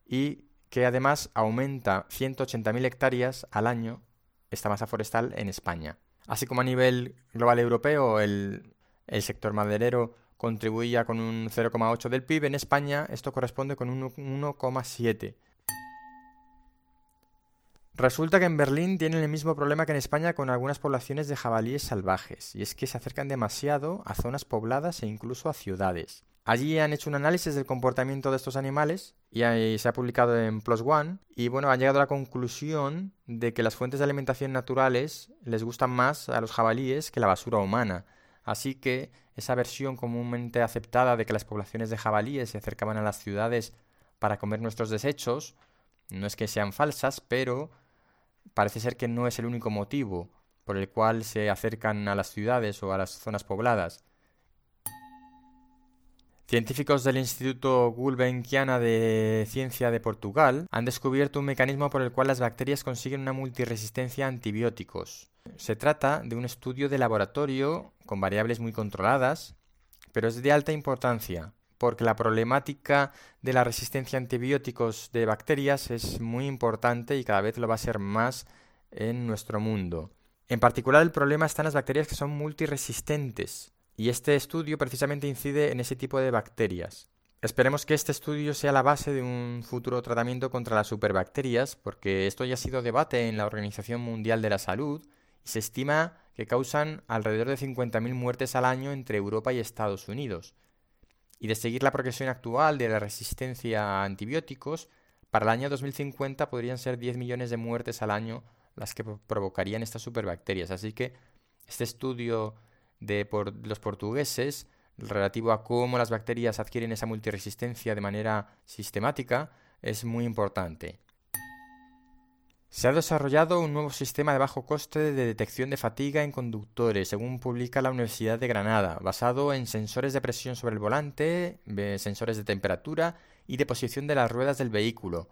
Y 0.06 0.46
que 0.70 0.86
además 0.86 1.30
aumenta 1.34 2.06
180.000 2.08 2.84
hectáreas 2.84 3.46
al 3.50 3.66
año 3.66 4.02
esta 4.50 4.68
masa 4.68 4.86
forestal 4.86 5.34
en 5.36 5.48
España. 5.48 5.98
Así 6.26 6.46
como 6.46 6.60
a 6.60 6.64
nivel 6.64 7.14
global 7.32 7.58
europeo 7.58 8.20
el, 8.20 8.74
sector 9.20 9.52
maderero 9.52 10.14
contribuía 10.36 11.04
con 11.04 11.20
un 11.20 11.48
0,8 11.48 12.08
del 12.08 12.24
PIB, 12.24 12.44
en 12.44 12.54
España 12.54 13.06
esto 13.10 13.32
corresponde 13.32 13.76
con 13.76 13.90
un 13.90 14.02
1,7. 14.02 15.34
Resulta 17.98 18.38
que 18.38 18.44
en 18.44 18.58
Berlín 18.58 18.98
tienen 18.98 19.22
el 19.22 19.30
mismo 19.30 19.56
problema 19.56 19.86
que 19.86 19.92
en 19.92 19.98
España 19.98 20.34
con 20.34 20.50
algunas 20.50 20.78
poblaciones 20.78 21.28
de 21.28 21.36
jabalíes 21.36 21.82
salvajes, 21.82 22.54
y 22.54 22.60
es 22.60 22.74
que 22.74 22.86
se 22.86 22.98
acercan 22.98 23.26
demasiado 23.26 24.02
a 24.04 24.14
zonas 24.14 24.44
pobladas 24.44 25.02
e 25.02 25.06
incluso 25.06 25.48
a 25.48 25.54
ciudades. 25.54 26.22
Allí 26.44 26.78
han 26.78 26.92
hecho 26.92 27.08
un 27.08 27.16
análisis 27.16 27.54
del 27.54 27.64
comportamiento 27.64 28.30
de 28.30 28.36
estos 28.36 28.56
animales 28.56 29.14
y 29.30 29.40
se 29.78 29.88
ha 29.88 29.94
publicado 29.94 30.38
en 30.38 30.60
Plus 30.60 30.82
One 30.84 31.18
y 31.34 31.48
bueno, 31.48 31.70
han 31.70 31.80
llegado 31.80 31.98
a 31.98 32.02
la 32.02 32.06
conclusión 32.06 33.14
de 33.26 33.54
que 33.54 33.62
las 33.62 33.76
fuentes 33.76 33.98
de 33.98 34.04
alimentación 34.04 34.52
naturales 34.52 35.32
les 35.42 35.64
gustan 35.64 35.90
más 35.90 36.28
a 36.28 36.40
los 36.42 36.52
jabalíes 36.52 37.10
que 37.10 37.18
la 37.18 37.26
basura 37.26 37.58
humana. 37.58 38.04
Así 38.44 38.74
que 38.74 39.10
esa 39.36 39.54
versión 39.54 39.96
comúnmente 39.96 40.60
aceptada 40.60 41.16
de 41.16 41.24
que 41.24 41.32
las 41.32 41.46
poblaciones 41.46 41.88
de 41.88 41.96
jabalíes 41.96 42.50
se 42.50 42.58
acercaban 42.58 42.98
a 42.98 43.02
las 43.02 43.18
ciudades 43.18 43.72
para 44.18 44.38
comer 44.38 44.60
nuestros 44.60 44.90
desechos, 44.90 45.56
no 46.10 46.26
es 46.26 46.36
que 46.36 46.46
sean 46.46 46.72
falsas, 46.72 47.20
pero 47.20 47.70
parece 48.54 48.80
ser 48.80 48.96
que 48.96 49.08
no 49.08 49.26
es 49.26 49.38
el 49.38 49.46
único 49.46 49.70
motivo 49.70 50.30
por 50.64 50.76
el 50.76 50.88
cual 50.88 51.24
se 51.24 51.48
acercan 51.48 52.08
a 52.08 52.14
las 52.14 52.30
ciudades 52.30 52.82
o 52.82 52.92
a 52.92 52.98
las 52.98 53.10
zonas 53.10 53.44
pobladas. 53.44 54.04
Científicos 56.48 57.02
del 57.02 57.16
Instituto 57.16 57.90
Gulbenkiana 57.90 58.78
de 58.78 59.46
Ciencia 59.48 59.90
de 59.90 59.98
Portugal 59.98 60.66
han 60.70 60.84
descubierto 60.84 61.40
un 61.40 61.46
mecanismo 61.46 61.90
por 61.90 62.02
el 62.02 62.12
cual 62.12 62.28
las 62.28 62.38
bacterias 62.38 62.84
consiguen 62.84 63.22
una 63.22 63.32
multiresistencia 63.32 64.26
a 64.26 64.28
antibióticos. 64.28 65.28
Se 65.56 65.74
trata 65.74 66.22
de 66.24 66.36
un 66.36 66.44
estudio 66.44 66.88
de 66.88 66.98
laboratorio 66.98 67.92
con 68.04 68.20
variables 68.20 68.60
muy 68.60 68.72
controladas, 68.72 69.56
pero 70.12 70.28
es 70.28 70.40
de 70.40 70.52
alta 70.52 70.70
importancia 70.70 71.52
porque 71.78 72.04
la 72.04 72.16
problemática 72.16 73.12
de 73.42 73.52
la 73.52 73.64
resistencia 73.64 74.18
a 74.18 74.22
antibióticos 74.22 75.10
de 75.12 75.26
bacterias 75.26 75.90
es 75.90 76.20
muy 76.20 76.46
importante 76.46 77.16
y 77.16 77.24
cada 77.24 77.40
vez 77.40 77.58
lo 77.58 77.68
va 77.68 77.74
a 77.74 77.78
ser 77.78 77.98
más 77.98 78.46
en 78.90 79.26
nuestro 79.26 79.60
mundo. 79.60 80.10
En 80.48 80.60
particular 80.60 81.02
el 81.02 81.10
problema 81.10 81.46
está 81.46 81.62
en 81.62 81.66
las 81.66 81.74
bacterias 81.74 82.08
que 82.08 82.14
son 82.14 82.30
multiresistentes 82.30 83.72
y 83.96 84.08
este 84.08 84.36
estudio 84.36 84.78
precisamente 84.78 85.26
incide 85.26 85.72
en 85.72 85.80
ese 85.80 85.96
tipo 85.96 86.18
de 86.18 86.30
bacterias. 86.30 87.08
Esperemos 87.42 87.84
que 87.84 87.94
este 87.94 88.12
estudio 88.12 88.54
sea 88.54 88.72
la 88.72 88.82
base 88.82 89.12
de 89.12 89.22
un 89.22 89.62
futuro 89.62 90.00
tratamiento 90.02 90.50
contra 90.50 90.74
las 90.74 90.86
superbacterias, 90.86 91.76
porque 91.76 92.26
esto 92.26 92.44
ya 92.44 92.54
ha 92.54 92.56
sido 92.56 92.82
debate 92.82 93.28
en 93.28 93.36
la 93.36 93.46
Organización 93.46 94.00
Mundial 94.00 94.40
de 94.40 94.50
la 94.50 94.58
Salud 94.58 95.06
y 95.44 95.48
se 95.48 95.58
estima 95.58 96.18
que 96.34 96.46
causan 96.46 97.02
alrededor 97.08 97.48
de 97.48 97.58
50.000 97.58 98.14
muertes 98.14 98.56
al 98.56 98.64
año 98.64 98.92
entre 98.92 99.18
Europa 99.18 99.52
y 99.52 99.58
Estados 99.58 100.08
Unidos 100.08 100.54
y 101.38 101.48
de 101.48 101.54
seguir 101.54 101.82
la 101.82 101.92
progresión 101.92 102.28
actual 102.28 102.78
de 102.78 102.88
la 102.88 102.98
resistencia 102.98 103.82
a 103.82 104.04
antibióticos, 104.04 104.88
para 105.30 105.44
el 105.44 105.50
año 105.50 105.68
2050 105.70 106.48
podrían 106.48 106.78
ser 106.78 106.98
10 106.98 107.16
millones 107.16 107.50
de 107.50 107.56
muertes 107.56 108.02
al 108.02 108.10
año 108.10 108.42
las 108.74 108.94
que 108.94 109.04
provocarían 109.04 109.82
estas 109.82 110.02
superbacterias. 110.02 110.70
Así 110.70 110.92
que 110.92 111.14
este 111.66 111.84
estudio 111.84 112.54
de 113.00 113.28
los 113.64 113.80
portugueses 113.80 114.66
relativo 114.98 115.52
a 115.52 115.62
cómo 115.62 115.98
las 115.98 116.10
bacterias 116.10 116.60
adquieren 116.60 116.92
esa 116.92 117.06
multiresistencia 117.06 117.94
de 117.94 118.00
manera 118.00 118.58
sistemática 118.64 119.50
es 119.82 120.04
muy 120.04 120.24
importante. 120.24 121.00
Se 122.76 122.88
ha 122.88 122.92
desarrollado 122.92 123.60
un 123.60 123.72
nuevo 123.72 123.88
sistema 123.88 124.34
de 124.34 124.38
bajo 124.38 124.66
coste 124.66 124.98
de 124.98 125.24
detección 125.24 125.70
de 125.70 125.78
fatiga 125.78 126.24
en 126.24 126.30
conductores, 126.30 127.08
según 127.08 127.40
publica 127.40 127.80
la 127.80 127.90
Universidad 127.90 128.38
de 128.38 128.48
Granada, 128.48 128.98
basado 129.00 129.54
en 129.54 129.66
sensores 129.66 130.12
de 130.12 130.20
presión 130.20 130.56
sobre 130.56 130.74
el 130.74 130.78
volante, 130.78 131.58
sensores 131.96 132.36
de 132.36 132.44
temperatura 132.44 133.16
y 133.46 133.56
de 133.56 133.64
posición 133.64 134.06
de 134.06 134.14
las 134.14 134.30
ruedas 134.30 134.58
del 134.58 134.68
vehículo. 134.68 135.30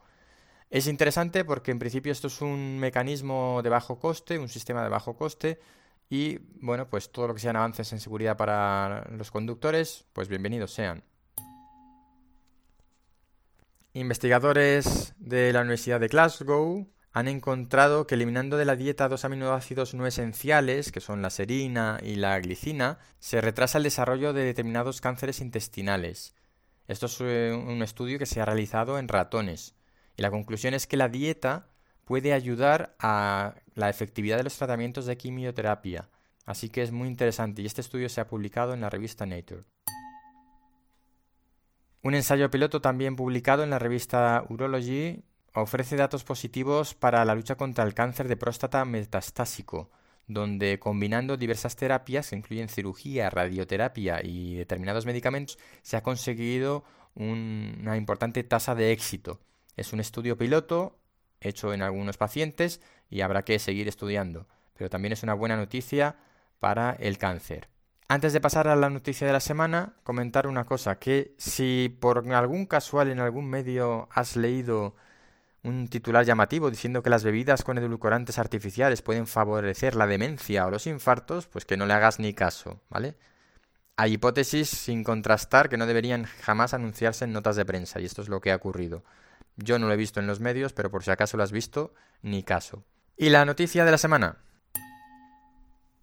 Es 0.70 0.86
interesante 0.86 1.44
porque 1.44 1.70
en 1.70 1.78
principio 1.78 2.12
esto 2.12 2.28
es 2.28 2.40
un 2.40 2.78
mecanismo 2.78 3.60
de 3.62 3.68
bajo 3.68 3.98
coste, 3.98 4.38
un 4.38 4.48
sistema 4.48 4.82
de 4.82 4.88
bajo 4.88 5.14
coste, 5.14 5.60
y 6.08 6.38
bueno, 6.62 6.88
pues 6.88 7.12
todo 7.12 7.28
lo 7.28 7.34
que 7.34 7.40
sean 7.40 7.56
avances 7.56 7.92
en 7.92 8.00
seguridad 8.00 8.38
para 8.38 9.06
los 9.10 9.30
conductores, 9.30 10.06
pues 10.14 10.28
bienvenidos 10.28 10.72
sean. 10.72 11.04
Investigadores 13.92 15.12
de 15.18 15.52
la 15.52 15.60
Universidad 15.60 16.00
de 16.00 16.08
Glasgow 16.08 16.93
han 17.14 17.28
encontrado 17.28 18.08
que 18.08 18.16
eliminando 18.16 18.56
de 18.56 18.64
la 18.64 18.74
dieta 18.74 19.08
dos 19.08 19.24
aminoácidos 19.24 19.94
no 19.94 20.04
esenciales, 20.04 20.90
que 20.90 21.00
son 21.00 21.22
la 21.22 21.30
serina 21.30 22.00
y 22.02 22.16
la 22.16 22.36
glicina, 22.40 22.98
se 23.20 23.40
retrasa 23.40 23.78
el 23.78 23.84
desarrollo 23.84 24.32
de 24.32 24.42
determinados 24.42 25.00
cánceres 25.00 25.40
intestinales. 25.40 26.34
Esto 26.88 27.06
es 27.06 27.20
eh, 27.20 27.52
un 27.54 27.82
estudio 27.82 28.18
que 28.18 28.26
se 28.26 28.40
ha 28.40 28.44
realizado 28.44 28.98
en 28.98 29.06
ratones. 29.06 29.76
Y 30.16 30.22
la 30.22 30.32
conclusión 30.32 30.74
es 30.74 30.88
que 30.88 30.96
la 30.96 31.08
dieta 31.08 31.68
puede 32.04 32.32
ayudar 32.32 32.96
a 32.98 33.54
la 33.74 33.88
efectividad 33.90 34.38
de 34.38 34.44
los 34.44 34.58
tratamientos 34.58 35.06
de 35.06 35.16
quimioterapia. 35.16 36.10
Así 36.46 36.68
que 36.68 36.82
es 36.82 36.90
muy 36.90 37.06
interesante 37.06 37.62
y 37.62 37.66
este 37.66 37.80
estudio 37.80 38.08
se 38.08 38.22
ha 38.22 38.26
publicado 38.26 38.74
en 38.74 38.80
la 38.80 38.90
revista 38.90 39.24
Nature. 39.24 39.62
Un 42.02 42.16
ensayo 42.16 42.50
piloto 42.50 42.80
también 42.80 43.14
publicado 43.14 43.62
en 43.62 43.70
la 43.70 43.78
revista 43.78 44.44
Urology 44.48 45.22
ofrece 45.54 45.96
datos 45.96 46.24
positivos 46.24 46.94
para 46.94 47.24
la 47.24 47.34
lucha 47.34 47.56
contra 47.56 47.84
el 47.84 47.94
cáncer 47.94 48.28
de 48.28 48.36
próstata 48.36 48.84
metastásico, 48.84 49.90
donde 50.26 50.78
combinando 50.78 51.36
diversas 51.36 51.76
terapias, 51.76 52.30
que 52.30 52.36
incluyen 52.36 52.68
cirugía, 52.68 53.30
radioterapia 53.30 54.20
y 54.22 54.56
determinados 54.56 55.06
medicamentos, 55.06 55.58
se 55.82 55.96
ha 55.96 56.02
conseguido 56.02 56.84
una 57.14 57.96
importante 57.96 58.42
tasa 58.42 58.74
de 58.74 58.92
éxito. 58.92 59.40
Es 59.76 59.92
un 59.92 60.00
estudio 60.00 60.36
piloto 60.36 60.98
hecho 61.40 61.72
en 61.72 61.82
algunos 61.82 62.16
pacientes 62.16 62.80
y 63.08 63.20
habrá 63.20 63.44
que 63.44 63.58
seguir 63.58 63.86
estudiando, 63.86 64.48
pero 64.76 64.90
también 64.90 65.12
es 65.12 65.22
una 65.22 65.34
buena 65.34 65.56
noticia 65.56 66.16
para 66.58 66.92
el 66.98 67.18
cáncer. 67.18 67.68
Antes 68.08 68.32
de 68.32 68.40
pasar 68.40 68.68
a 68.68 68.76
la 68.76 68.90
noticia 68.90 69.26
de 69.26 69.32
la 69.32 69.40
semana, 69.40 69.94
comentar 70.02 70.46
una 70.46 70.64
cosa, 70.64 70.98
que 70.98 71.34
si 71.38 71.96
por 72.00 72.26
algún 72.32 72.66
casual 72.66 73.10
en 73.10 73.20
algún 73.20 73.48
medio 73.48 74.08
has 74.12 74.36
leído 74.36 74.94
un 75.64 75.88
titular 75.88 76.24
llamativo 76.24 76.70
diciendo 76.70 77.02
que 77.02 77.10
las 77.10 77.24
bebidas 77.24 77.64
con 77.64 77.78
edulcorantes 77.78 78.38
artificiales 78.38 79.02
pueden 79.02 79.26
favorecer 79.26 79.96
la 79.96 80.06
demencia 80.06 80.66
o 80.66 80.70
los 80.70 80.86
infartos, 80.86 81.46
pues 81.46 81.64
que 81.64 81.76
no 81.76 81.86
le 81.86 81.94
hagas 81.94 82.20
ni 82.20 82.34
caso, 82.34 82.80
¿vale? 82.90 83.16
Hay 83.96 84.14
hipótesis 84.14 84.68
sin 84.68 85.04
contrastar 85.04 85.68
que 85.68 85.76
no 85.76 85.86
deberían 85.86 86.24
jamás 86.24 86.74
anunciarse 86.74 87.24
en 87.24 87.32
notas 87.32 87.56
de 87.56 87.64
prensa, 87.64 88.00
y 88.00 88.04
esto 88.04 88.22
es 88.22 88.28
lo 88.28 88.40
que 88.40 88.52
ha 88.52 88.56
ocurrido. 88.56 89.04
Yo 89.56 89.78
no 89.78 89.86
lo 89.86 89.94
he 89.94 89.96
visto 89.96 90.20
en 90.20 90.26
los 90.26 90.40
medios, 90.40 90.72
pero 90.72 90.90
por 90.90 91.02
si 91.02 91.10
acaso 91.10 91.36
lo 91.36 91.44
has 91.44 91.52
visto, 91.52 91.94
ni 92.20 92.42
caso. 92.42 92.84
Y 93.16 93.30
la 93.30 93.44
noticia 93.44 93.84
de 93.84 93.90
la 93.90 93.98
semana. 93.98 94.38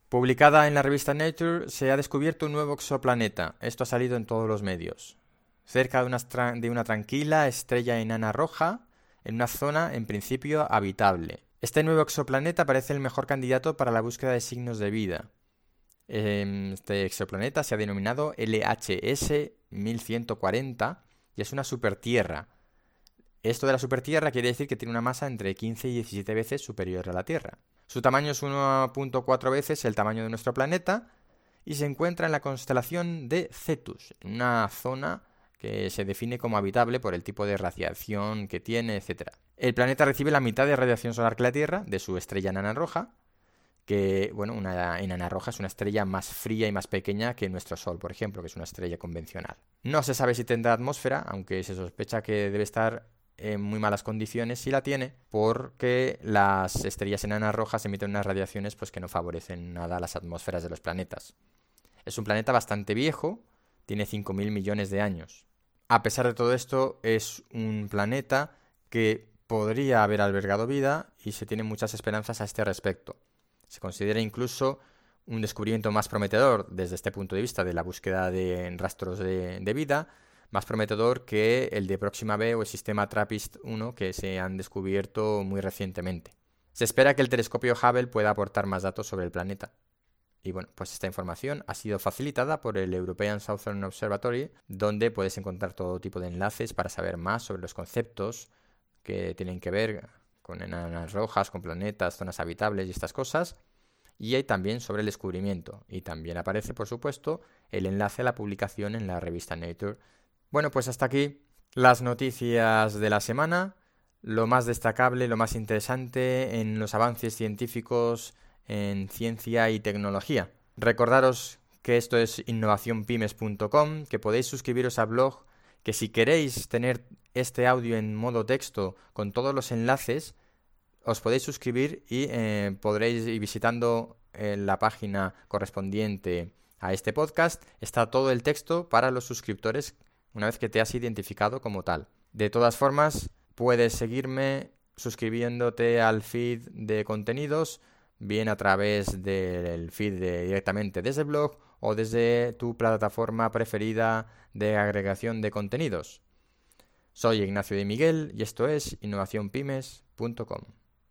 Publicada 0.09 0.67
en 0.67 0.73
la 0.73 0.81
revista 0.81 1.13
Nature, 1.13 1.69
se 1.69 1.91
ha 1.91 1.97
descubierto 1.97 2.45
un 2.45 2.53
nuevo 2.53 2.73
exoplaneta. 2.73 3.55
Esto 3.59 3.83
ha 3.83 3.87
salido 3.87 4.15
en 4.15 4.25
todos 4.25 4.47
los 4.47 4.63
medios. 4.63 5.17
Cerca 5.65 5.99
de 5.99 6.07
una, 6.07 6.17
de 6.55 6.69
una 6.69 6.83
tranquila 6.83 7.47
estrella 7.47 7.99
enana 7.99 8.31
roja, 8.31 8.87
en 9.23 9.35
una 9.35 9.47
zona 9.47 9.93
en 9.93 10.05
principio 10.05 10.71
habitable. 10.71 11.43
Este 11.61 11.83
nuevo 11.83 12.01
exoplaneta 12.01 12.65
parece 12.65 12.93
el 12.93 12.99
mejor 12.99 13.27
candidato 13.27 13.77
para 13.77 13.91
la 13.91 14.01
búsqueda 14.01 14.31
de 14.31 14.41
signos 14.41 14.79
de 14.79 14.89
vida. 14.89 15.31
Em, 16.07 16.73
este 16.73 17.05
exoplaneta 17.05 17.63
se 17.63 17.75
ha 17.75 17.77
denominado 17.77 18.33
LHS 18.37 19.51
1140 19.69 21.03
y 21.35 21.41
es 21.41 21.53
una 21.53 21.63
supertierra. 21.63 22.47
Esto 23.43 23.65
de 23.65 23.73
la 23.73 23.79
supertierra 23.79 24.31
quiere 24.31 24.49
decir 24.49 24.67
que 24.67 24.75
tiene 24.75 24.91
una 24.91 25.01
masa 25.01 25.27
entre 25.27 25.55
15 25.55 25.87
y 25.87 25.93
17 25.93 26.33
veces 26.33 26.61
superior 26.61 27.09
a 27.09 27.13
la 27.13 27.23
Tierra. 27.23 27.57
Su 27.87 28.01
tamaño 28.01 28.31
es 28.31 28.43
1.4 28.43 29.51
veces 29.51 29.83
el 29.85 29.95
tamaño 29.95 30.23
de 30.23 30.29
nuestro 30.29 30.53
planeta 30.53 31.07
y 31.65 31.75
se 31.75 31.85
encuentra 31.85 32.25
en 32.25 32.31
la 32.31 32.41
constelación 32.41 33.29
de 33.29 33.49
Cetus, 33.51 34.13
en 34.21 34.35
una 34.35 34.69
zona 34.69 35.23
que 35.61 35.91
se 35.91 36.05
define 36.05 36.39
como 36.39 36.57
habitable 36.57 36.99
por 36.99 37.13
el 37.13 37.23
tipo 37.23 37.45
de 37.45 37.55
radiación 37.55 38.47
que 38.47 38.59
tiene, 38.59 38.97
etc. 38.97 39.29
El 39.57 39.75
planeta 39.75 40.05
recibe 40.05 40.31
la 40.31 40.39
mitad 40.39 40.65
de 40.65 40.75
radiación 40.75 41.13
solar 41.13 41.35
que 41.35 41.43
la 41.43 41.51
Tierra 41.51 41.83
de 41.85 41.99
su 41.99 42.17
estrella 42.17 42.49
enana 42.49 42.73
roja, 42.73 43.13
que, 43.85 44.31
bueno, 44.33 44.55
una 44.55 44.99
enana 44.99 45.29
roja 45.29 45.51
es 45.51 45.59
una 45.59 45.67
estrella 45.67 46.03
más 46.03 46.29
fría 46.29 46.67
y 46.67 46.71
más 46.71 46.87
pequeña 46.87 47.35
que 47.35 47.47
nuestro 47.47 47.77
Sol, 47.77 47.99
por 47.99 48.11
ejemplo, 48.11 48.41
que 48.41 48.47
es 48.47 48.55
una 48.55 48.63
estrella 48.63 48.97
convencional. 48.97 49.55
No 49.83 50.01
se 50.01 50.15
sabe 50.15 50.33
si 50.33 50.45
tendrá 50.45 50.73
atmósfera, 50.73 51.19
aunque 51.27 51.63
se 51.63 51.75
sospecha 51.75 52.23
que 52.23 52.49
debe 52.49 52.63
estar 52.63 53.05
en 53.37 53.61
muy 53.61 53.77
malas 53.77 54.01
condiciones 54.01 54.57
si 54.57 54.71
la 54.71 54.81
tiene, 54.81 55.13
porque 55.29 56.17
las 56.23 56.85
estrellas 56.85 57.23
enanas 57.23 57.53
rojas 57.53 57.85
emiten 57.85 58.09
unas 58.09 58.25
radiaciones 58.25 58.75
pues, 58.75 58.89
que 58.89 58.99
no 58.99 59.09
favorecen 59.09 59.75
nada 59.75 59.97
a 59.97 59.99
las 59.99 60.15
atmósferas 60.15 60.63
de 60.63 60.69
los 60.69 60.81
planetas. 60.81 61.35
Es 62.03 62.17
un 62.17 62.23
planeta 62.23 62.51
bastante 62.51 62.95
viejo, 62.95 63.43
tiene 63.85 64.07
5.000 64.07 64.49
millones 64.49 64.89
de 64.89 65.01
años. 65.01 65.45
A 65.93 66.03
pesar 66.03 66.25
de 66.25 66.33
todo 66.33 66.53
esto, 66.53 67.01
es 67.03 67.43
un 67.51 67.89
planeta 67.91 68.55
que 68.89 69.27
podría 69.45 70.05
haber 70.05 70.21
albergado 70.21 70.65
vida 70.65 71.11
y 71.21 71.33
se 71.33 71.45
tienen 71.45 71.65
muchas 71.65 71.93
esperanzas 71.93 72.39
a 72.39 72.45
este 72.45 72.63
respecto. 72.63 73.17
Se 73.67 73.81
considera 73.81 74.21
incluso 74.21 74.79
un 75.25 75.41
descubrimiento 75.41 75.91
más 75.91 76.07
prometedor 76.07 76.65
desde 76.69 76.95
este 76.95 77.11
punto 77.11 77.35
de 77.35 77.41
vista 77.41 77.65
de 77.65 77.73
la 77.73 77.83
búsqueda 77.83 78.31
de 78.31 78.73
rastros 78.77 79.19
de, 79.19 79.73
vida, 79.75 80.07
más 80.49 80.65
prometedor 80.65 81.25
que 81.25 81.67
el 81.73 81.87
de 81.87 81.97
Próxima 81.97 82.37
B 82.37 82.55
o 82.55 82.61
el 82.61 82.67
sistema 82.67 83.09
TRAPPIST-1 83.09 83.93
que 83.93 84.13
se 84.13 84.39
han 84.39 84.55
descubierto 84.55 85.43
muy 85.43 85.59
recientemente. 85.59 86.31
Se 86.71 86.85
espera 86.85 87.17
que 87.17 87.21
el 87.21 87.27
telescopio 87.27 87.73
Hubble 87.73 88.07
pueda 88.07 88.29
aportar 88.29 88.65
más 88.65 88.83
datos 88.83 89.07
sobre 89.07 89.25
el 89.25 89.31
planeta. 89.31 89.73
Y 90.43 90.51
bueno, 90.51 90.69
pues 90.73 90.91
esta 90.93 91.07
información 91.07 91.63
ha 91.67 91.75
sido 91.75 91.99
facilitada 91.99 92.61
por 92.61 92.77
el 92.77 92.93
European 92.93 93.39
Southern 93.39 93.83
Observatory, 93.83 94.51
donde 94.67 95.11
puedes 95.11 95.37
encontrar 95.37 95.73
todo 95.73 96.01
tipo 96.01 96.19
de 96.19 96.27
enlaces 96.27 96.73
para 96.73 96.89
saber 96.89 97.17
más 97.17 97.43
sobre 97.43 97.61
los 97.61 97.73
conceptos 97.73 98.49
que 99.03 99.35
tienen 99.35 99.59
que 99.59 99.71
ver 99.71 100.09
con 100.41 100.61
enanas 100.61 101.13
rojas, 101.13 101.51
con 101.51 101.61
planetas, 101.61 102.17
zonas 102.17 102.39
habitables 102.39 102.87
y 102.87 102.91
estas 102.91 103.13
cosas. 103.13 103.55
Y 104.17 104.35
hay 104.35 104.43
también 104.43 104.81
sobre 104.81 105.01
el 105.01 105.05
descubrimiento. 105.05 105.83
Y 105.87 106.01
también 106.01 106.37
aparece, 106.37 106.73
por 106.73 106.87
supuesto, 106.87 107.41
el 107.71 107.85
enlace 107.85 108.21
a 108.21 108.25
la 108.25 108.35
publicación 108.35 108.95
en 108.95 109.07
la 109.07 109.19
revista 109.19 109.55
Nature. 109.55 109.97
Bueno, 110.49 110.71
pues 110.71 110.87
hasta 110.87 111.05
aquí 111.05 111.43
las 111.73 112.01
noticias 112.01 112.95
de 112.95 113.09
la 113.09 113.19
semana 113.19 113.75
lo 114.21 114.45
más 114.45 114.65
destacable, 114.65 115.27
lo 115.27 115.37
más 115.37 115.55
interesante 115.55 116.59
en 116.59 116.77
los 116.79 116.93
avances 116.93 117.35
científicos 117.35 118.35
en 118.67 119.09
ciencia 119.09 119.69
y 119.69 119.79
tecnología. 119.79 120.51
Recordaros 120.77 121.59
que 121.81 121.97
esto 121.97 122.17
es 122.17 122.43
innovacionpymes.com, 122.45 124.05
que 124.05 124.19
podéis 124.19 124.47
suscribiros 124.47 124.99
al 124.99 125.07
blog, 125.07 125.45
que 125.83 125.93
si 125.93 126.09
queréis 126.09 126.67
tener 126.67 127.03
este 127.33 127.67
audio 127.67 127.97
en 127.97 128.15
modo 128.15 128.45
texto 128.45 128.95
con 129.13 129.31
todos 129.31 129.55
los 129.55 129.71
enlaces, 129.71 130.35
os 131.03 131.21
podéis 131.21 131.43
suscribir 131.43 132.03
y 132.07 132.27
eh, 132.29 132.75
podréis 132.79 133.25
ir 133.25 133.39
visitando 133.39 134.17
eh, 134.33 134.55
la 134.57 134.77
página 134.77 135.33
correspondiente 135.47 136.51
a 136.79 136.93
este 136.93 137.13
podcast. 137.13 137.63
Está 137.79 138.11
todo 138.11 138.31
el 138.31 138.43
texto 138.43 138.89
para 138.89 139.11
los 139.11 139.25
suscriptores 139.25 139.95
una 140.33 140.45
vez 140.45 140.59
que 140.59 140.69
te 140.69 140.79
has 140.79 140.93
identificado 140.93 141.61
como 141.61 141.83
tal. 141.83 142.07
De 142.31 142.49
todas 142.49 142.77
formas, 142.77 143.29
Puedes 143.55 143.93
seguirme 143.93 144.71
suscribiéndote 144.95 146.01
al 146.01 146.21
feed 146.21 146.67
de 146.71 147.03
contenidos, 147.03 147.81
bien 148.21 148.49
a 148.49 148.55
través 148.55 149.23
del 149.23 149.91
feed 149.91 150.13
directamente 150.45 151.01
desde 151.01 151.21
el 151.21 151.27
blog 151.27 151.57
o 151.79 151.95
desde 151.95 152.53
tu 152.53 152.77
plataforma 152.77 153.51
preferida 153.51 154.27
de 154.53 154.77
agregación 154.77 155.41
de 155.41 155.51
contenidos. 155.51 156.21
Soy 157.13 157.41
Ignacio 157.41 157.75
de 157.75 157.85
Miguel 157.85 158.31
y 158.35 158.43
esto 158.43 158.67
es 158.67 158.97
innovacionpymes.com. 159.01 160.80